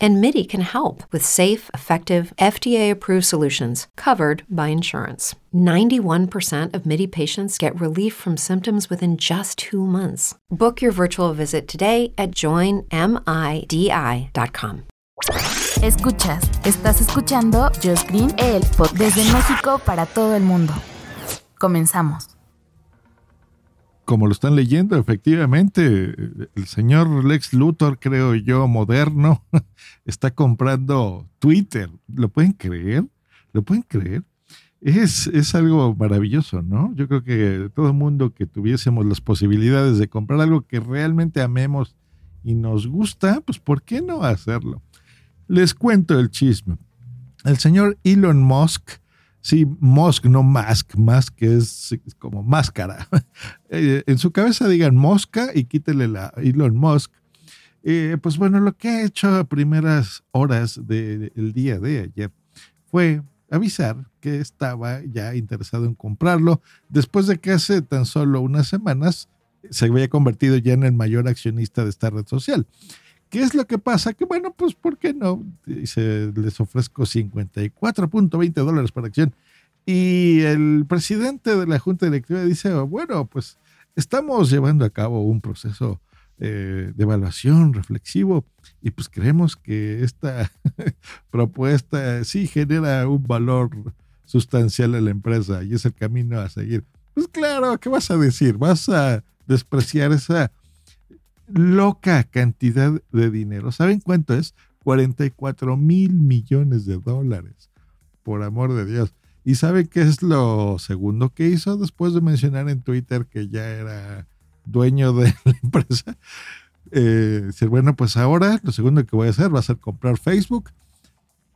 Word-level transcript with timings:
And 0.00 0.20
MIDI 0.20 0.44
can 0.44 0.60
help 0.60 1.02
with 1.10 1.24
safe, 1.24 1.70
effective, 1.74 2.32
FDA 2.38 2.90
approved 2.90 3.24
solutions 3.26 3.88
covered 3.96 4.44
by 4.48 4.68
insurance. 4.68 5.34
91% 5.52 6.74
of 6.74 6.86
MIDI 6.86 7.06
patients 7.06 7.58
get 7.58 7.80
relief 7.80 8.14
from 8.14 8.36
symptoms 8.36 8.88
within 8.88 9.16
just 9.16 9.58
two 9.58 9.84
months. 9.84 10.34
Book 10.50 10.80
your 10.80 10.92
virtual 10.92 11.32
visit 11.32 11.66
today 11.66 12.12
at 12.16 12.30
joinmidi.com. 12.30 12.88
Escuchas, 15.82 16.44
estás 16.64 17.00
escuchando 17.00 17.70
Just 17.80 18.08
Green, 18.08 18.32
el 18.38 18.62
desde 18.96 19.24
México 19.32 19.80
para 19.84 20.06
todo 20.06 20.34
el 20.34 20.42
mundo. 20.42 20.72
Comenzamos. 21.58 22.37
Como 24.08 24.26
lo 24.26 24.32
están 24.32 24.56
leyendo, 24.56 24.96
efectivamente, 24.96 26.14
el 26.54 26.64
señor 26.64 27.26
Lex 27.26 27.52
Luthor, 27.52 27.98
creo 27.98 28.34
yo, 28.34 28.66
moderno, 28.66 29.44
está 30.06 30.30
comprando 30.30 31.28
Twitter. 31.38 31.90
¿Lo 32.06 32.30
pueden 32.30 32.54
creer? 32.54 33.04
¿Lo 33.52 33.60
pueden 33.60 33.82
creer? 33.86 34.24
Es, 34.80 35.26
es, 35.26 35.54
algo 35.54 35.94
maravilloso, 35.94 36.62
¿no? 36.62 36.90
Yo 36.94 37.06
creo 37.06 37.22
que 37.22 37.70
todo 37.74 37.88
el 37.88 37.92
mundo 37.92 38.32
que 38.32 38.46
tuviésemos 38.46 39.04
las 39.04 39.20
posibilidades 39.20 39.98
de 39.98 40.08
comprar 40.08 40.40
algo 40.40 40.62
que 40.62 40.80
realmente 40.80 41.42
amemos 41.42 41.94
y 42.42 42.54
nos 42.54 42.86
gusta, 42.86 43.42
pues 43.42 43.58
¿por 43.58 43.82
qué 43.82 44.00
no 44.00 44.22
hacerlo? 44.22 44.80
Les 45.48 45.74
cuento 45.74 46.18
el 46.18 46.30
chisme. 46.30 46.78
El 47.44 47.58
señor 47.58 47.98
Elon 48.04 48.42
Musk, 48.42 48.88
sí, 49.40 49.66
Musk, 49.80 50.26
no 50.26 50.42
Musk, 50.42 50.96
Musk 50.96 51.42
es 51.42 51.94
como 52.18 52.42
máscara. 52.42 53.08
Eh, 53.70 54.02
en 54.06 54.16
su 54.16 54.32
cabeza 54.32 54.66
digan 54.66 54.96
mosca 54.96 55.50
y 55.54 55.64
quítele 55.64 56.08
la 56.08 56.32
Elon 56.38 56.74
Musk. 56.74 57.12
Eh, 57.82 58.16
pues 58.20 58.38
bueno, 58.38 58.60
lo 58.60 58.74
que 58.76 58.88
ha 58.88 59.04
hecho 59.04 59.34
a 59.36 59.44
primeras 59.44 60.22
horas 60.30 60.80
del 60.86 61.52
día 61.52 61.78
de 61.78 62.00
ayer 62.00 62.32
fue 62.90 63.22
avisar 63.50 64.08
que 64.20 64.40
estaba 64.40 65.02
ya 65.04 65.34
interesado 65.34 65.84
en 65.84 65.94
comprarlo 65.94 66.62
después 66.88 67.26
de 67.26 67.38
que 67.38 67.52
hace 67.52 67.82
tan 67.82 68.06
solo 68.06 68.40
unas 68.40 68.68
semanas 68.68 69.28
se 69.70 69.86
había 69.86 70.08
convertido 70.08 70.56
ya 70.56 70.72
en 70.72 70.84
el 70.84 70.92
mayor 70.92 71.28
accionista 71.28 71.84
de 71.84 71.90
esta 71.90 72.10
red 72.10 72.26
social. 72.26 72.66
¿Qué 73.30 73.42
es 73.42 73.54
lo 73.54 73.66
que 73.66 73.78
pasa? 73.78 74.14
Que 74.14 74.24
bueno, 74.24 74.52
pues 74.54 74.74
¿por 74.74 74.96
qué 74.96 75.12
no? 75.12 75.44
Dice, 75.66 76.32
les 76.34 76.58
ofrezco 76.60 77.02
54.20 77.02 78.52
dólares 78.52 78.92
por 78.92 79.04
acción. 79.04 79.34
Y 79.84 80.40
el 80.40 80.84
presidente 80.88 81.56
de 81.56 81.66
la 81.66 81.78
Junta 81.78 82.06
Directiva 82.06 82.42
dice, 82.42 82.72
bueno, 82.74 83.26
pues 83.26 83.58
estamos 83.96 84.50
llevando 84.50 84.84
a 84.84 84.90
cabo 84.90 85.22
un 85.22 85.40
proceso 85.40 86.00
eh, 86.40 86.92
de 86.94 87.02
evaluación 87.02 87.74
reflexivo 87.74 88.44
y 88.80 88.92
pues 88.92 89.08
creemos 89.08 89.56
que 89.56 90.04
esta 90.04 90.50
propuesta 91.30 92.22
sí 92.22 92.46
genera 92.46 93.08
un 93.08 93.26
valor 93.26 93.70
sustancial 94.24 94.94
a 94.94 95.00
la 95.00 95.10
empresa 95.10 95.64
y 95.64 95.74
es 95.74 95.84
el 95.84 95.94
camino 95.94 96.38
a 96.38 96.48
seguir. 96.48 96.84
Pues 97.14 97.26
claro, 97.26 97.76
¿qué 97.78 97.88
vas 97.88 98.10
a 98.10 98.16
decir? 98.16 98.56
¿Vas 98.56 98.88
a 98.88 99.24
despreciar 99.48 100.12
esa 100.12 100.52
loca 101.48 102.24
cantidad 102.24 103.00
de 103.12 103.30
dinero. 103.30 103.72
¿Saben 103.72 104.00
cuánto 104.00 104.34
es? 104.34 104.54
44 104.84 105.76
mil 105.76 106.12
millones 106.12 106.86
de 106.86 106.98
dólares. 106.98 107.70
Por 108.22 108.42
amor 108.42 108.74
de 108.74 108.84
Dios. 108.84 109.14
¿Y 109.44 109.54
saben 109.54 109.86
qué 109.86 110.02
es 110.02 110.22
lo 110.22 110.78
segundo 110.78 111.30
que 111.30 111.48
hizo 111.48 111.76
después 111.76 112.12
de 112.12 112.20
mencionar 112.20 112.68
en 112.68 112.82
Twitter 112.82 113.26
que 113.26 113.48
ya 113.48 113.68
era 113.68 114.26
dueño 114.66 115.12
de 115.12 115.34
la 115.44 115.58
empresa? 115.62 116.16
Eh, 116.90 117.50
bueno, 117.68 117.96
pues 117.96 118.16
ahora 118.16 118.60
lo 118.62 118.72
segundo 118.72 119.04
que 119.04 119.16
voy 119.16 119.28
a 119.28 119.30
hacer 119.30 119.54
va 119.54 119.60
a 119.60 119.62
ser 119.62 119.78
comprar 119.78 120.18
Facebook 120.18 120.70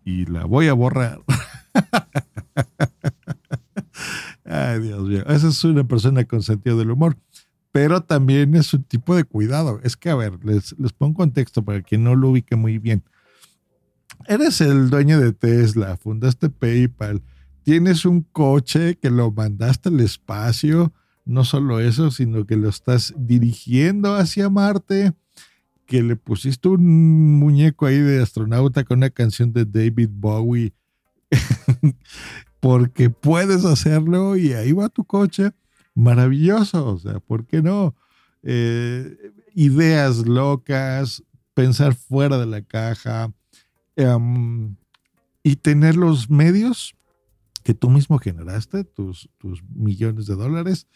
y 0.05 0.27
la 0.27 0.45
voy 0.45 0.69
a 0.69 0.73
borrar. 0.73 1.21
Ay, 4.45 4.81
Dios 4.81 5.09
mío. 5.09 5.25
Esa 5.27 5.49
es 5.49 5.65
una 5.65 5.85
persona 5.85 6.25
con 6.25 6.43
sentido 6.43 6.77
del 6.77 6.91
humor 6.91 7.17
pero 7.73 8.03
también 8.03 8.55
es 8.55 8.73
un 8.75 8.85
tipo 8.85 9.17
de 9.17 9.25
cuidado. 9.25 9.81
Es 9.83 9.97
que, 9.97 10.11
a 10.11 10.15
ver, 10.15 10.39
les, 10.45 10.79
les 10.79 10.93
pongo 10.93 11.15
contexto 11.15 11.65
para 11.65 11.83
quien 11.83 12.05
no 12.05 12.15
lo 12.15 12.29
ubique 12.29 12.55
muy 12.55 12.79
bien. 12.79 13.03
Eres 14.29 14.61
el 14.61 14.91
dueño 14.91 15.19
de 15.19 15.33
Tesla, 15.33 15.97
fundaste 15.97 16.51
PayPal, 16.51 17.23
tienes 17.65 18.05
un 18.05 18.21
coche 18.21 18.97
que 18.97 19.11
lo 19.11 19.33
mandaste 19.33 19.89
al 19.89 20.01
espacio, 20.01 20.93
no 21.25 21.45
solo 21.45 21.81
eso, 21.81 22.11
sino 22.11 22.47
que 22.47 22.57
lo 22.57 22.69
estás 22.69 23.15
dirigiendo 23.17 24.15
hacia 24.15 24.51
Marte, 24.51 25.15
que 25.87 26.03
le 26.03 26.15
pusiste 26.15 26.69
un 26.69 27.39
muñeco 27.39 27.87
ahí 27.87 27.99
de 27.99 28.23
astronauta 28.23 28.85
con 28.85 28.99
una 28.99 29.11
canción 29.11 29.53
de 29.53 29.65
David 29.65 30.11
Bowie, 30.13 30.73
porque 32.61 33.11
puedes 33.11 33.65
hacerlo 33.65 34.37
y 34.37 34.53
ahí 34.53 34.73
va 34.73 34.89
tu 34.89 35.05
coche 35.05 35.53
maravilloso, 35.95 36.87
o 36.87 36.99
sea, 36.99 37.21
¿por 37.21 37.47
qué 37.47 37.63
no? 37.63 37.95
Eh, 38.43 39.33
ideas 39.55 40.27
locas, 40.27 41.23
pensar 41.55 41.95
fuera 41.95 42.39
de 42.39 42.47
la 42.47 42.63
caja 42.63 43.33
em, 43.97 44.77
y 45.43 45.57
tener 45.57 45.97
los 45.97 46.31
medios 46.31 46.95
que 47.63 47.75
tú 47.75 47.91
mismo 47.91 48.19
generaste, 48.19 48.85
tus, 48.85 49.31
tus 49.39 49.63
millones 49.65 50.27
de 50.27 50.35
dólares, 50.35 50.87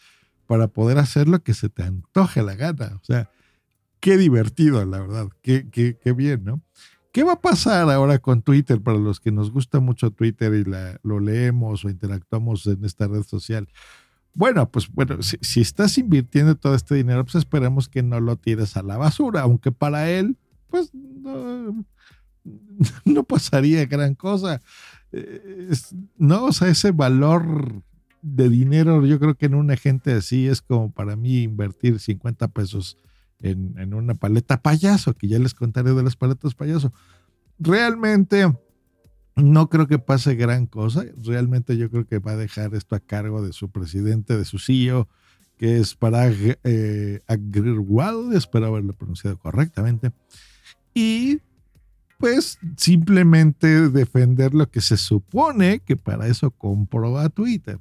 para 0.47 0.67
poder 0.67 0.97
hacer 0.97 1.27
lo 1.27 1.43
que 1.43 1.53
se 1.53 1.69
te 1.69 1.83
antoje 1.83 2.41
la 2.41 2.55
gana. 2.55 2.97
O 3.01 3.03
sea, 3.03 3.29
qué 3.99 4.17
divertido, 4.17 4.83
la 4.85 4.99
verdad, 4.99 5.29
qué, 5.41 5.69
qué, 5.69 5.97
qué 6.01 6.13
bien, 6.13 6.43
¿no? 6.43 6.61
¿Qué 7.11 7.23
va 7.23 7.33
a 7.33 7.41
pasar 7.41 7.89
ahora 7.89 8.19
con 8.19 8.41
Twitter 8.41 8.81
para 8.81 8.97
los 8.97 9.19
que 9.19 9.31
nos 9.31 9.51
gusta 9.51 9.79
mucho 9.79 10.11
Twitter 10.11 10.53
y 10.53 10.63
la, 10.63 10.99
lo 11.03 11.19
leemos 11.19 11.83
o 11.83 11.89
interactuamos 11.89 12.67
en 12.67 12.85
esta 12.85 13.07
red 13.07 13.23
social? 13.23 13.67
Bueno, 14.37 14.69
pues 14.69 14.87
bueno, 14.93 15.17
si, 15.23 15.61
estás 15.61 15.97
invirtiendo 15.97 16.55
todo 16.55 16.75
este 16.75 16.93
dinero, 16.93 17.23
pues 17.25 17.33
esperemos 17.33 17.89
que 17.89 18.03
no 18.03 18.19
lo 18.19 18.35
tires 18.35 18.77
a 18.77 18.83
la 18.83 18.95
basura, 18.95 19.41
aunque 19.41 19.71
para 19.71 20.11
él, 20.11 20.37
pues 20.67 20.91
no, 20.93 21.83
pasaría 23.27 23.83
gran 23.87 24.13
cosa. 24.13 24.61
Eh, 25.11 25.71
no, 26.19 26.45
o 26.45 26.51
sea, 26.51 26.67
ese 26.67 26.91
valor 26.91 27.81
de 28.21 28.47
dinero, 28.49 29.03
yo 29.07 29.19
creo 29.19 29.33
que 29.33 29.47
en 29.47 29.55
un 29.55 29.71
agente 29.71 30.11
así 30.11 30.47
es 30.47 30.61
como 30.61 30.91
para 30.91 31.15
mí 31.15 31.41
invertir 31.41 31.99
50 31.99 32.47
pesos 32.49 32.95
en 33.39 33.91
una 33.95 34.13
paleta 34.13 34.61
payaso, 34.61 35.15
que 35.15 35.27
ya 35.27 35.39
les 35.39 35.55
contaré 35.55 35.95
de 35.95 36.03
las 36.03 36.15
paletas 36.15 36.53
payaso. 36.53 36.93
Realmente 37.57 38.45
no 39.37 39.69
creo 39.69 39.87
que 39.87 39.99
pase 39.99 40.35
gran 40.35 40.65
cosa. 40.65 41.05
Realmente 41.23 41.77
yo 41.77 41.89
creo 41.89 42.05
que 42.05 42.19
va 42.19 42.31
a 42.31 42.37
dejar 42.37 42.73
esto 42.75 42.95
a 42.95 42.99
cargo 42.99 43.41
de 43.41 43.53
su 43.53 43.69
presidente, 43.69 44.35
de 44.37 44.45
su 44.45 44.59
CEO, 44.59 45.07
que 45.57 45.77
es 45.77 45.95
Parag 45.95 46.59
eh, 46.63 47.21
Agrawal, 47.27 48.33
espero 48.33 48.67
haberlo 48.67 48.93
pronunciado 48.93 49.37
correctamente. 49.37 50.11
Y 50.93 51.39
pues 52.17 52.59
simplemente 52.77 53.89
defender 53.89 54.53
lo 54.53 54.69
que 54.69 54.81
se 54.81 54.97
supone 54.97 55.81
que 55.85 55.95
para 55.95 56.27
eso 56.27 56.49
compró 56.49 57.19
a 57.19 57.29
Twitter, 57.29 57.79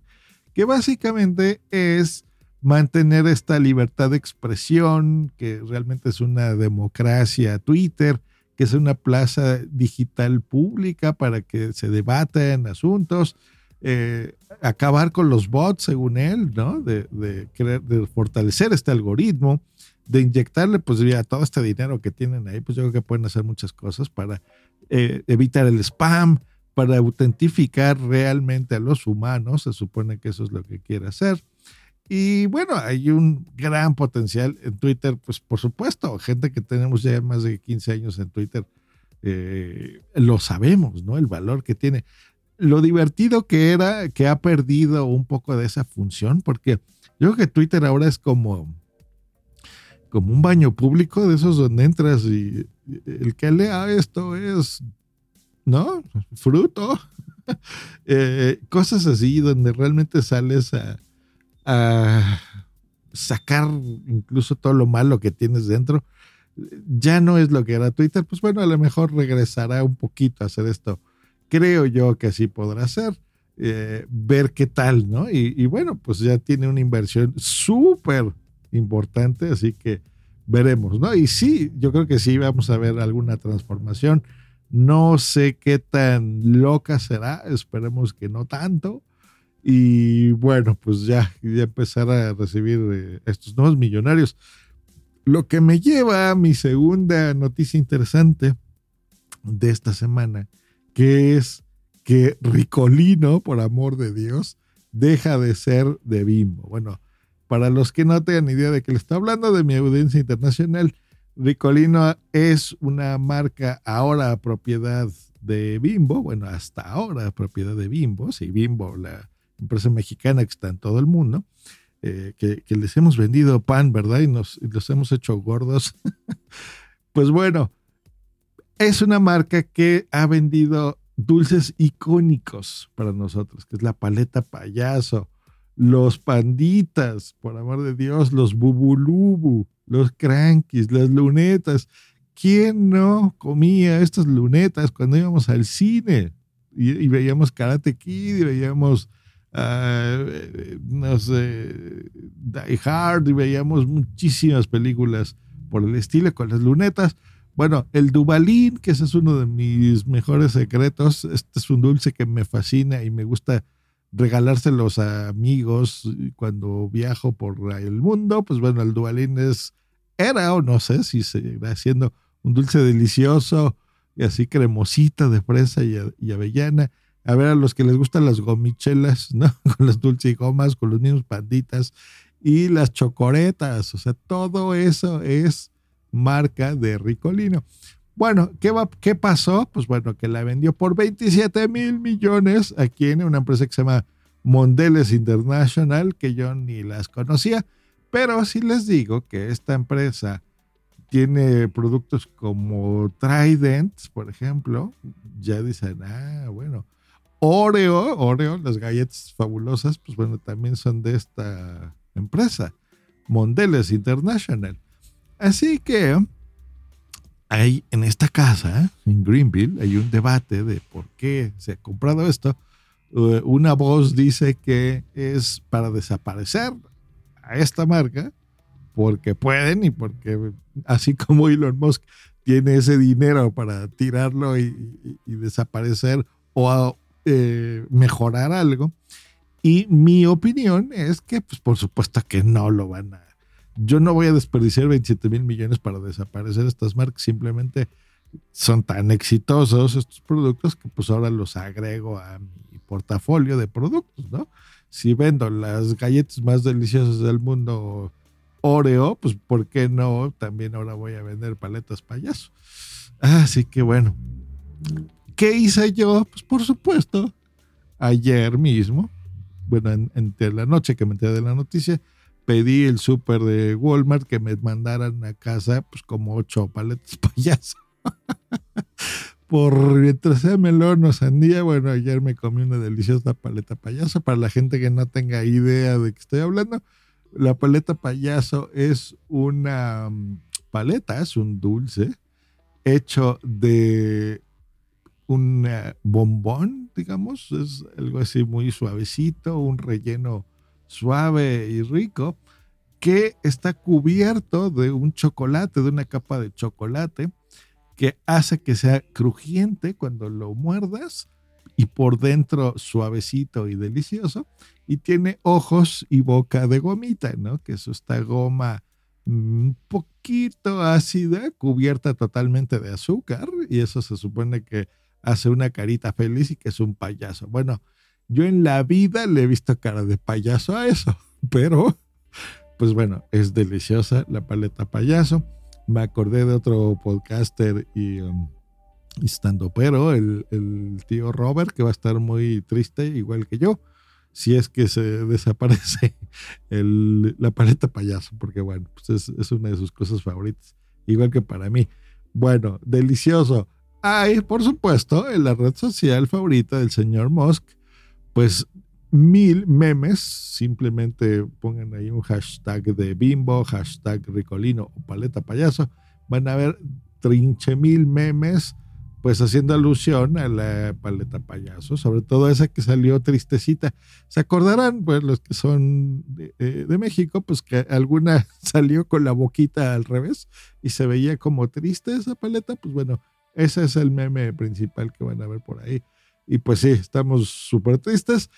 que 0.53 0.65
básicamente 0.65 1.61
es 1.71 2.25
mantener 2.61 3.27
esta 3.27 3.59
libertad 3.59 4.11
de 4.11 4.19
expresión, 4.19 5.33
que 5.37 5.63
realmente 5.67 6.11
es 6.11 6.21
una 6.21 6.55
democracia 6.55 7.59
Twitter, 7.59 8.21
que 8.57 8.65
es 8.65 8.73
una 8.73 8.95
plaza 8.95 9.59
digital 9.71 10.41
pública 10.41 11.13
para 11.13 11.43
que 11.43 11.73
se 11.73 11.89
debatan 11.89 12.67
asuntos, 12.67 13.37
eh, 13.83 14.35
acabar 14.63 15.13
con 15.13 15.29
los 15.29 15.49
bots, 15.49 15.85
según 15.85 16.17
él, 16.17 16.53
¿no? 16.55 16.81
De, 16.81 17.07
de, 17.11 17.47
de, 17.81 18.07
fortalecer 18.07 18.73
este 18.73 18.91
algoritmo, 18.91 19.61
de 20.07 20.23
inyectarle, 20.23 20.79
pues 20.79 20.99
ya 21.01 21.23
todo 21.25 21.43
este 21.43 21.63
dinero 21.63 22.01
que 22.01 22.11
tienen 22.11 22.49
ahí, 22.49 22.61
pues 22.61 22.77
yo 22.77 22.83
creo 22.85 22.93
que 22.93 23.03
pueden 23.03 23.27
hacer 23.27 23.45
muchas 23.45 23.73
cosas 23.73 24.09
para 24.09 24.41
eh, 24.89 25.23
evitar 25.27 25.67
el 25.67 25.79
spam, 25.81 26.39
para 26.75 26.97
autentificar 26.97 27.99
realmente 28.01 28.75
a 28.75 28.81
los 28.81 29.07
humanos, 29.07 29.63
se 29.63 29.73
supone 29.73 30.19
que 30.19 30.31
eso 30.31 30.45
es 30.45 30.53
lo 30.53 30.63
que 30.63 30.79
quiere 30.79 31.09
hacer. 31.09 31.43
Y 32.09 32.47
bueno, 32.47 32.77
hay 32.77 33.11
un 33.11 33.47
gran 33.57 33.95
potencial 33.95 34.57
en 34.63 34.77
Twitter, 34.79 35.17
pues 35.17 35.41
por 35.41 35.59
supuesto, 35.59 36.19
gente 36.19 36.53
que 36.53 36.61
tenemos 36.61 37.03
ya 37.03 37.21
más 37.21 37.43
de 37.43 37.59
15 37.59 37.93
años 37.93 38.19
en 38.19 38.31
Twitter, 38.31 38.65
eh, 39.23 40.03
lo 40.15 40.39
sabemos, 40.39 41.03
¿no? 41.03 41.19
El 41.19 41.27
valor 41.27 41.65
que 41.65 41.75
tiene. 41.75 42.05
Lo 42.59 42.81
divertido 42.81 43.47
que 43.47 43.73
era, 43.73 44.09
que 44.09 44.29
ha 44.29 44.41
perdido 44.41 45.05
un 45.05 45.25
poco 45.25 45.57
de 45.57 45.67
esa 45.67 45.85
función, 45.85 46.43
porque 46.43 46.79
yo 47.19 47.33
creo 47.33 47.37
que 47.37 47.47
Twitter 47.49 47.85
ahora 47.85 48.07
es 48.07 48.19
como, 48.19 48.73
como 50.09 50.33
un 50.33 50.43
baño 50.43 50.75
público 50.75 51.27
de 51.29 51.35
esos 51.35 51.57
donde 51.57 51.85
entras 51.85 52.25
y, 52.25 52.69
el 53.05 53.35
que 53.35 53.51
lea 53.51 53.91
esto 53.91 54.37
es, 54.37 54.83
¿no? 55.65 56.03
Fruto. 56.35 56.99
Eh, 58.07 58.59
cosas 58.69 59.07
así 59.07 59.39
donde 59.39 59.73
realmente 59.73 60.21
sales 60.21 60.75
a, 60.75 60.97
a 61.67 62.41
sacar 63.13 63.69
incluso 64.07 64.55
todo 64.55 64.73
lo 64.73 64.87
malo 64.87 65.21
que 65.21 65.31
tienes 65.31 65.67
dentro. 65.67 66.05
Ya 66.87 67.21
no 67.21 67.37
es 67.37 67.51
lo 67.51 67.65
que 67.65 67.75
era 67.75 67.91
Twitter, 67.91 68.25
pues 68.25 68.41
bueno, 68.41 68.63
a 68.63 68.67
lo 68.67 68.79
mejor 68.79 69.13
regresará 69.15 69.85
un 69.85 69.97
poquito 69.97 70.45
a 70.45 70.47
hacer 70.47 70.67
esto. 70.67 71.01
Creo 71.49 71.85
yo 71.85 72.17
que 72.17 72.29
así 72.29 72.47
podrá 72.47 72.89
ser. 72.89 73.19
Eh, 73.59 74.05
ver 74.11 74.53
qué 74.53 74.67
tal, 74.67 75.11
¿no? 75.11 75.31
Y, 75.31 75.65
bueno, 75.65 75.97
pues 75.97 76.19
ya 76.19 76.37
tiene 76.37 76.69
una 76.69 76.81
inversión 76.81 77.33
súper 77.37 78.27
importante, 78.71 79.49
así 79.49 79.73
que 79.73 80.03
veremos, 80.47 81.01
¿no? 81.01 81.15
Y 81.15 81.27
sí, 81.27 81.73
yo 81.79 81.91
creo 81.91 82.07
que 82.07 82.19
sí 82.19 82.37
vamos 82.37 82.69
a 82.69 82.77
ver 82.77 82.99
alguna 82.99 83.39
transformación. 83.39 84.23
No 84.69 85.17
sé 85.17 85.57
qué 85.57 85.79
tan 85.79 86.61
loca 86.61 86.99
será, 86.99 87.45
esperemos 87.47 88.13
que 88.13 88.29
no 88.29 88.45
tanto. 88.45 89.03
Y 89.69 90.31
bueno, 90.31 90.77
pues 90.77 91.07
ya, 91.07 91.35
ya 91.43 91.65
empezar 91.65 92.09
a 92.09 92.33
recibir 92.35 92.79
eh, 92.93 93.21
estos 93.27 93.57
nuevos 93.57 93.77
millonarios. 93.77 94.37
Lo 95.25 95.49
que 95.49 95.61
me 95.61 95.81
lleva 95.81 96.31
a 96.31 96.37
mi 96.37 96.55
segunda 96.55 97.35
noticia 97.35 97.77
interesante 97.77 98.55
de 99.43 99.71
esta 99.71 99.93
semana, 99.93 100.49
que 100.95 101.37
es 101.37 101.65
que 102.05 102.39
Ricolino, 102.41 103.41
por 103.41 103.59
amor 103.59 103.97
de 103.97 104.15
Dios, 104.15 104.57
deja 104.93 105.37
de 105.37 105.57
ser 105.57 105.99
de 106.05 106.23
Bimbo. 106.23 106.63
Bueno, 106.69 107.01
para 107.49 107.69
los 107.69 107.91
que 107.91 108.05
no 108.05 108.23
tengan 108.23 108.49
idea 108.49 108.71
de 108.71 108.85
que 108.85 108.93
le 108.93 108.99
está 108.99 109.17
hablando 109.17 109.51
de 109.51 109.65
mi 109.65 109.75
audiencia 109.75 110.21
internacional, 110.21 110.95
Ricolino 111.35 112.17
es 112.33 112.77
una 112.79 113.19
marca 113.19 113.83
ahora 113.85 114.37
propiedad 114.37 115.09
de 115.41 115.81
Bimbo, 115.81 116.23
bueno, 116.23 116.47
hasta 116.47 116.83
ahora 116.83 117.33
propiedad 117.33 117.75
de 117.75 117.89
Bimbo, 117.89 118.31
sí, 118.31 118.53
Bimbo, 118.53 118.95
la 118.95 119.29
empresa 119.59 119.91
mexicana 119.91 120.45
que 120.45 120.51
está 120.51 120.69
en 120.69 120.79
todo 120.79 120.99
el 120.99 121.07
mundo, 121.07 121.45
eh, 122.03 122.35
que, 122.39 122.63
les 122.69 122.97
hemos 122.97 123.17
vendido 123.17 123.61
pan, 123.61 123.93
¿verdad? 123.93 124.21
Y 124.21 124.29
nos 124.29 124.59
y 124.63 124.69
los 124.69 124.89
hemos 124.91 125.13
hecho 125.13 125.37
gordos. 125.37 125.95
pues 127.13 127.31
bueno, 127.31 127.71
es 128.79 129.03
una 129.03 129.19
marca 129.19 129.63
que 129.63 130.07
ha 130.11 130.27
vendido 130.27 130.99
dulces 131.17 131.75
icónicos 131.79 132.91
para 132.95 133.13
nosotros, 133.13 133.65
que 133.67 133.77
es 133.77 133.83
la 133.83 133.95
paleta 133.95 134.43
payaso, 134.43 135.29
los 135.75 136.19
panditas, 136.19 137.35
por 137.41 137.57
amor 137.57 137.83
de 137.83 137.95
Dios, 137.95 138.33
los 138.33 138.55
bubulubu, 138.55 139.67
los 139.87 140.13
crankies, 140.13 140.91
las 140.91 141.11
lunetas. 141.11 141.89
¿Quién 142.35 142.91
no 142.91 143.35
comía 143.39 144.01
estas 144.01 144.27
lunetas 144.27 144.91
cuando 144.91 145.17
íbamos 145.17 145.49
al 145.49 145.65
cine? 145.65 146.33
Y, 146.73 147.09
veíamos 147.09 147.53
Karate 147.53 147.97
Kid 147.97 148.37
y 148.37 148.45
veíamos, 148.45 149.09
uh, 149.57 150.79
no 150.89 151.19
sé, 151.19 151.75
Die 152.13 152.81
Hard 152.85 153.29
y 153.29 153.33
veíamos 153.33 153.87
muchísimas 153.87 154.67
películas 154.67 155.37
por 155.71 155.83
el 155.85 155.95
estilo 155.95 156.33
con 156.35 156.51
las 156.51 156.61
lunetas. 156.61 157.17
Bueno, 157.55 157.87
el 157.93 158.11
Dubalín, 158.11 158.77
que 158.77 158.91
ese 158.91 159.05
es 159.05 159.15
uno 159.15 159.39
de 159.39 159.47
mis 159.47 160.07
mejores 160.07 160.53
secretos, 160.53 161.25
este 161.25 161.59
es 161.59 161.71
un 161.71 161.81
dulce 161.81 162.13
que 162.13 162.27
me 162.27 162.45
fascina 162.45 163.03
y 163.03 163.11
me 163.11 163.25
gusta 163.25 163.65
regalárselos 164.13 164.99
a 164.99 165.29
amigos 165.29 166.09
cuando 166.37 166.89
viajo 166.89 167.33
por 167.33 167.73
el 167.73 167.93
mundo. 167.93 168.45
Pues 168.45 168.61
bueno, 168.61 168.83
el 168.83 168.95
Dubalín 168.95 169.39
es, 169.39 169.75
era 170.19 170.53
o 170.55 170.63
no 170.63 170.81
sé 170.81 171.03
si 171.03 171.23
seguirá 171.23 171.75
siendo 171.77 172.13
un 172.43 172.55
dulce 172.55 172.79
delicioso 172.79 173.77
y 174.15 174.25
así 174.25 174.47
cremosita 174.47 175.29
de 175.29 175.43
fresa 175.43 175.83
y, 175.85 176.33
avellana. 176.33 176.91
A 177.27 177.35
ver, 177.35 177.49
a 177.49 177.55
los 177.55 177.75
que 177.75 177.85
les 177.85 177.97
gustan 177.97 178.25
las 178.25 178.41
gomichelas, 178.41 179.35
¿no? 179.35 179.53
Con 179.77 179.87
las 179.87 180.01
dulcigomas, 180.01 180.77
con 180.77 180.91
los 180.91 181.01
mismos 181.01 181.25
panditas 181.25 181.93
y 182.41 182.69
las 182.69 182.93
chocoretas. 182.93 183.95
O 183.95 183.99
sea, 183.99 184.15
todo 184.15 184.75
eso 184.75 185.23
es 185.23 185.71
marca 186.13 186.75
de 186.75 186.99
Ricolino. 186.99 187.65
Bueno, 188.15 188.51
¿qué, 188.61 188.71
va, 188.71 188.89
¿qué 189.01 189.15
pasó? 189.15 189.69
Pues 189.73 189.87
bueno, 189.87 190.17
que 190.17 190.29
la 190.29 190.43
vendió 190.43 190.73
por 190.73 190.95
27 190.95 191.69
mil 191.69 191.99
millones 191.99 192.75
aquí 192.79 193.11
en 193.11 193.23
una 193.23 193.39
empresa 193.39 193.67
que 193.67 193.73
se 193.73 193.83
llama 193.83 194.07
Mondeles 194.43 195.13
International, 195.13 196.15
que 196.15 196.35
yo 196.35 196.55
ni 196.55 196.83
las 196.83 197.09
conocía, 197.09 197.67
pero 198.11 198.45
sí 198.45 198.61
les 198.61 198.87
digo 198.87 199.27
que 199.27 199.49
esta 199.49 199.75
empresa 199.75 200.43
tiene 201.11 201.69
productos 201.69 202.27
como 202.27 203.13
Trident, 203.19 203.93
por 204.15 204.31
ejemplo, 204.31 204.93
ya 205.41 205.63
dicen, 205.63 206.03
ah, 206.03 206.49
bueno, 206.49 206.87
Oreo, 207.39 208.17
Oreo, 208.19 208.59
las 208.59 208.79
galletas 208.79 209.35
fabulosas, 209.37 209.99
pues 209.99 210.17
bueno, 210.17 210.39
también 210.39 210.77
son 210.77 211.03
de 211.03 211.15
esta 211.15 211.95
empresa, 212.15 212.73
Mondeles 213.29 213.91
International. 213.91 214.79
Así 215.39 215.79
que 215.79 216.17
hay 217.49 217.85
en 217.91 218.05
esta 218.05 218.29
casa, 218.29 218.91
en 219.05 219.23
Greenville, 219.23 219.81
hay 219.81 219.97
un 219.97 220.11
debate 220.11 220.65
de 220.65 220.81
por 220.81 221.09
qué 221.17 221.53
se 221.59 221.73
ha 221.73 221.77
comprado 221.77 222.27
esto. 222.27 222.57
Eh, 223.13 223.41
una 223.45 223.75
voz 223.75 224.17
dice 224.17 224.55
que 224.55 225.05
es 225.15 225.63
para 225.71 225.91
desaparecer 225.91 226.73
a 227.43 227.57
esta 227.57 227.87
marca 227.87 228.33
porque 228.95 229.35
pueden 229.35 229.85
y 229.85 229.91
porque 229.91 230.53
así 230.87 231.15
como 231.15 231.49
Elon 231.49 231.79
Musk 231.79 232.03
tiene 232.43 232.77
ese 232.77 232.97
dinero 232.97 233.51
para 233.53 233.89
tirarlo 233.89 234.57
y, 234.59 234.75
desaparecer 235.27 236.25
o 236.55 236.97
eh, 237.27 237.85
mejorar 237.91 238.53
algo. 238.53 238.93
Y 239.63 239.87
mi 239.91 240.25
opinión 240.25 240.91
es 240.95 241.21
que, 241.21 241.43
pues 241.43 241.61
por 241.61 241.77
supuesto 241.77 242.23
que 242.27 242.43
no 242.43 242.71
lo 242.71 242.89
van 242.89 243.13
a 243.15 243.27
yo 243.77 244.01
no 244.01 244.15
voy 244.15 244.27
a 244.27 244.33
desperdiciar 244.33 244.89
27 244.89 245.29
mil 245.29 245.43
millones 245.43 245.79
para 245.79 245.99
desaparecer 246.01 246.67
estas 246.67 246.97
marcas, 246.97 247.23
simplemente 247.23 247.89
son 248.53 248.83
tan 248.83 249.11
exitosos 249.11 249.97
estos 249.97 250.21
productos 250.21 250.77
que 250.77 250.89
pues 250.89 251.11
ahora 251.11 251.31
los 251.31 251.57
agrego 251.57 252.19
a 252.19 252.39
mi 252.39 252.79
portafolio 252.79 253.57
de 253.57 253.69
productos, 253.69 254.31
¿no? 254.31 254.49
Si 254.89 255.15
vendo 255.15 255.51
las 255.51 255.97
galletas 255.97 256.41
más 256.43 256.63
deliciosas 256.63 257.19
del 257.19 257.39
mundo 257.39 258.13
Oreo, 258.63 259.17
pues 259.17 259.37
¿por 259.47 259.67
qué 259.67 259.89
no? 259.89 260.33
También 260.39 260.75
ahora 260.75 260.95
voy 260.95 261.15
a 261.15 261.23
vender 261.23 261.57
paletas 261.57 262.03
payaso. 262.03 262.51
Así 263.21 263.65
que 263.65 263.83
bueno, 263.83 264.17
¿qué 265.37 265.57
hice 265.57 265.93
yo? 265.93 266.25
Pues 266.25 266.43
por 266.43 266.63
supuesto, 266.63 267.33
ayer 267.99 268.59
mismo, 268.59 269.11
bueno, 269.69 270.11
entre 270.15 270.53
la 270.53 270.67
noche 270.67 270.97
que 270.97 271.07
me 271.07 271.13
enteré 271.13 271.33
de 271.33 271.43
la 271.43 271.55
noticia, 271.55 272.01
pedí 272.45 272.85
el 272.85 272.99
súper 272.99 273.43
de 273.43 273.75
Walmart 273.75 274.25
que 274.25 274.41
me 274.41 274.57
mandaran 274.57 275.23
a 275.25 275.35
casa 275.35 275.83
pues 275.83 276.03
como 276.03 276.35
ocho 276.35 276.69
paletas 276.69 277.17
payaso. 277.17 277.77
Por 279.47 279.77
mientras 279.95 280.41
sea 280.41 280.57
melón 280.57 281.05
o 281.05 281.13
sandía, 281.13 281.63
bueno, 281.63 281.91
ayer 281.91 282.21
me 282.21 282.35
comí 282.35 282.63
una 282.63 282.79
deliciosa 282.79 283.33
paleta 283.33 283.77
payaso. 283.77 284.21
Para 284.21 284.39
la 284.39 284.51
gente 284.51 284.81
que 284.81 284.91
no 284.91 285.07
tenga 285.07 285.45
idea 285.45 285.99
de 285.99 286.13
qué 286.13 286.19
estoy 286.19 286.41
hablando, 286.41 286.83
la 287.33 287.55
paleta 287.55 287.95
payaso 287.95 288.71
es 288.75 289.17
una 289.29 290.09
mm, 290.11 290.41
paleta, 290.73 291.21
es 291.21 291.37
un 291.37 291.61
dulce 291.61 292.11
hecho 292.85 293.39
de 293.43 294.43
un 295.27 295.69
bombón, 296.03 296.91
digamos, 296.95 297.51
es 297.53 297.85
algo 297.97 298.19
así 298.21 298.45
muy 298.45 298.71
suavecito, 298.71 299.59
un 299.59 299.79
relleno 299.79 300.47
suave 300.87 301.69
y 301.69 301.83
rico, 301.83 302.37
que 303.01 303.37
está 303.43 303.75
cubierto 303.75 304.71
de 304.71 304.91
un 304.91 305.13
chocolate, 305.13 305.83
de 305.83 305.89
una 305.89 306.05
capa 306.05 306.39
de 306.41 306.53
chocolate, 306.53 307.31
que 307.97 308.19
hace 308.27 308.61
que 308.61 308.75
sea 308.75 309.01
crujiente 309.01 309.95
cuando 309.95 310.29
lo 310.29 310.55
muerdas 310.55 311.29
y 311.77 311.87
por 311.87 312.19
dentro 312.19 312.75
suavecito 312.77 313.69
y 313.69 313.75
delicioso. 313.75 314.47
Y 314.87 314.99
tiene 314.99 315.39
ojos 315.43 316.07
y 316.09 316.21
boca 316.21 316.67
de 316.69 316.79
gomita, 316.79 317.35
¿no? 317.37 317.63
Que 317.63 317.73
es 317.73 317.89
esta 317.89 318.21
goma 318.21 318.85
un 319.25 319.77
poquito 319.89 320.83
ácida, 320.83 321.51
cubierta 321.51 322.15
totalmente 322.15 322.79
de 322.79 322.93
azúcar, 322.93 323.49
y 323.69 323.81
eso 323.81 324.01
se 324.01 324.17
supone 324.17 324.63
que 324.63 324.89
hace 325.27 325.51
una 325.51 325.71
carita 325.71 326.13
feliz 326.13 326.51
y 326.51 326.57
que 326.57 326.71
es 326.71 326.81
un 326.81 326.95
payaso. 326.95 327.47
Bueno, 327.49 327.83
yo 328.29 328.45
en 328.45 328.65
la 328.65 328.83
vida 328.83 329.27
le 329.27 329.43
he 329.43 329.47
visto 329.47 329.79
cara 329.79 330.05
de 330.05 330.17
payaso 330.17 330.77
a 330.77 330.87
eso, 330.87 331.17
pero 331.51 331.99
pues 332.79 332.95
bueno, 332.95 333.27
es 333.33 333.53
deliciosa 333.53 334.25
la 334.29 334.47
paleta 334.47 334.91
payaso. 334.91 335.45
Me 335.89 336.01
acordé 336.01 336.45
de 336.45 336.55
otro 336.55 336.99
podcaster 337.03 337.87
y, 337.95 338.21
um, 338.21 338.49
pero, 339.75 340.13
el, 340.13 340.47
el, 340.51 341.03
tío 341.07 341.33
Robert, 341.33 341.71
que 341.71 341.83
va 341.83 341.91
a 341.91 341.93
estar 341.93 342.19
muy 342.19 342.63
triste, 342.63 343.07
igual 343.07 343.47
que 343.47 343.59
yo, 343.59 343.81
si 344.33 344.57
es 344.57 344.69
que 344.69 344.89
se 344.89 345.01
desaparece 345.27 346.17
el, 346.71 347.37
la 347.39 347.51
paleta 347.51 347.89
payaso, 347.89 348.37
porque 348.39 348.61
bueno, 348.61 348.91
pues 348.95 349.11
es, 349.11 349.29
es 349.39 349.53
una 349.53 349.71
de 349.71 349.77
sus 349.77 349.93
cosas 349.93 350.23
favoritas, 350.23 350.77
igual 351.07 351.31
que 351.31 351.43
para 351.43 351.71
mí. 351.71 351.89
Bueno, 352.33 352.79
delicioso. 352.85 353.69
Hay, 354.09 354.41
por 354.41 354.63
supuesto, 354.63 355.29
en 355.29 355.43
la 355.43 355.57
red 355.57 355.75
social 355.75 356.29
favorita 356.29 356.79
del 356.79 356.93
señor 356.93 357.29
Musk, 357.29 357.65
pues 358.33 358.65
mil 359.11 359.67
memes. 359.67 360.21
Simplemente 360.21 361.45
pongan 361.59 361.93
ahí 361.93 362.11
un 362.11 362.21
hashtag 362.21 362.85
de 362.95 363.15
bimbo, 363.15 363.65
hashtag 363.65 364.23
ricolino 364.29 364.93
o 364.95 365.01
paleta 365.01 365.41
payaso. 365.41 365.91
Van 366.29 366.47
a 366.47 366.55
ver 366.55 366.79
trinche 367.19 367.75
mil 367.75 368.07
memes, 368.07 368.77
pues 369.23 369.41
haciendo 369.41 369.75
alusión 369.75 370.39
a 370.39 370.47
la 370.47 370.95
paleta 371.03 371.41
payaso, 371.41 371.97
sobre 371.97 372.23
todo 372.23 372.49
esa 372.49 372.69
que 372.69 372.83
salió 372.83 373.19
tristecita. 373.19 373.93
¿Se 374.29 374.39
acordarán? 374.39 375.03
Pues 375.05 375.25
los 375.25 375.41
que 375.41 375.53
son 375.53 376.23
de, 376.29 376.55
eh, 376.61 376.87
de 376.89 376.99
México, 376.99 377.41
pues 377.41 377.61
que 377.61 377.85
alguna 377.91 378.47
salió 378.63 379.09
con 379.09 379.25
la 379.25 379.33
boquita 379.33 379.97
al 379.97 380.05
revés 380.05 380.47
y 380.81 380.91
se 380.91 381.09
veía 381.09 381.39
como 381.39 381.67
triste 381.67 382.15
esa 382.15 382.37
paleta. 382.37 382.77
Pues 382.77 382.95
bueno, 382.95 383.21
ese 383.57 383.85
es 383.85 383.97
el 383.97 384.11
meme 384.11 384.53
principal 384.53 385.13
que 385.13 385.25
van 385.25 385.43
a 385.43 385.47
ver 385.49 385.61
por 385.61 385.83
ahí. 385.83 386.03
Y 386.47 386.59
pues 386.59 386.81
sí, 386.81 386.91
estamos 386.91 387.49
súper 387.49 387.99
tristes. 387.99 388.51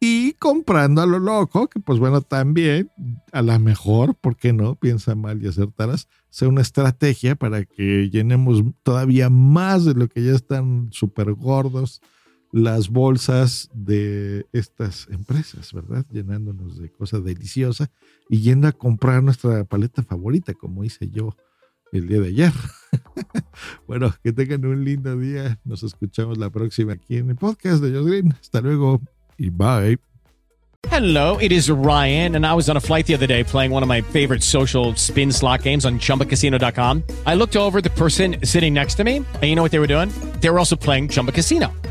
Y 0.00 0.32
comprando 0.32 1.00
a 1.00 1.06
lo 1.06 1.20
loco, 1.20 1.68
que 1.68 1.78
pues 1.78 2.00
bueno, 2.00 2.22
también 2.22 2.90
a 3.30 3.40
la 3.40 3.60
mejor, 3.60 4.16
¿por 4.16 4.36
qué 4.36 4.52
no? 4.52 4.74
Piensa 4.74 5.14
mal 5.14 5.40
y 5.40 5.46
acertarás, 5.46 6.08
sea 6.28 6.48
una 6.48 6.62
estrategia 6.62 7.36
para 7.36 7.64
que 7.64 8.10
llenemos 8.10 8.64
todavía 8.82 9.30
más 9.30 9.84
de 9.84 9.94
lo 9.94 10.08
que 10.08 10.24
ya 10.24 10.32
están 10.32 10.88
súper 10.90 11.34
gordos 11.34 12.00
las 12.52 12.90
bolsas 12.90 13.70
de 13.72 14.46
estas 14.52 15.08
empresas, 15.10 15.72
¿verdad? 15.72 16.04
Llenándonos 16.10 16.78
de 16.78 16.90
cosas 16.90 17.22
deliciosas 17.24 17.90
y 18.28 18.40
yendo 18.40 18.68
a 18.68 18.72
comprar 18.72 19.22
nuestra 19.22 19.64
paleta 19.64 20.02
favorita, 20.02 20.52
como 20.52 20.84
hice 20.84 21.08
yo 21.10 21.36
el 21.92 22.08
día 22.08 22.20
de 22.20 22.28
ayer. 22.28 22.52
bueno, 23.86 24.14
que 24.22 24.32
tengan 24.32 24.64
un 24.64 24.84
lindo 24.84 25.16
día. 25.16 25.58
Nos 25.64 25.82
escuchamos 25.82 26.38
la 26.38 26.50
próxima 26.50 26.94
aquí 26.94 27.18
en 27.18 27.30
el 27.30 27.36
podcast 27.36 27.82
de 27.82 27.92
Josh 27.92 28.06
Green. 28.06 28.34
Hasta 28.40 28.60
luego 28.60 29.00
y 29.38 29.50
bye. 29.50 29.98
Hello, 30.90 31.38
it 31.38 31.52
is 31.52 31.70
Ryan, 31.70 32.34
and 32.34 32.44
I 32.44 32.54
was 32.54 32.68
on 32.68 32.76
a 32.76 32.80
flight 32.80 33.06
the 33.06 33.14
other 33.14 33.26
day 33.26 33.44
playing 33.44 33.70
one 33.70 33.84
of 33.84 33.88
my 33.88 34.02
favorite 34.02 34.42
social 34.42 34.94
spin 34.96 35.30
slot 35.30 35.62
games 35.62 35.84
on 35.84 36.00
chumbacasino.com. 36.00 37.04
I 37.24 37.34
looked 37.34 37.56
over 37.56 37.80
the 37.80 37.90
person 37.90 38.44
sitting 38.44 38.74
next 38.74 38.96
to 38.96 39.04
me, 39.04 39.16
and 39.18 39.44
you 39.44 39.54
know 39.54 39.62
what 39.62 39.70
they 39.70 39.78
were 39.78 39.86
doing? 39.86 40.10
They 40.40 40.50
were 40.50 40.58
also 40.58 40.76
playing 40.76 41.08
Chumba 41.08 41.32
Casino. 41.32 41.72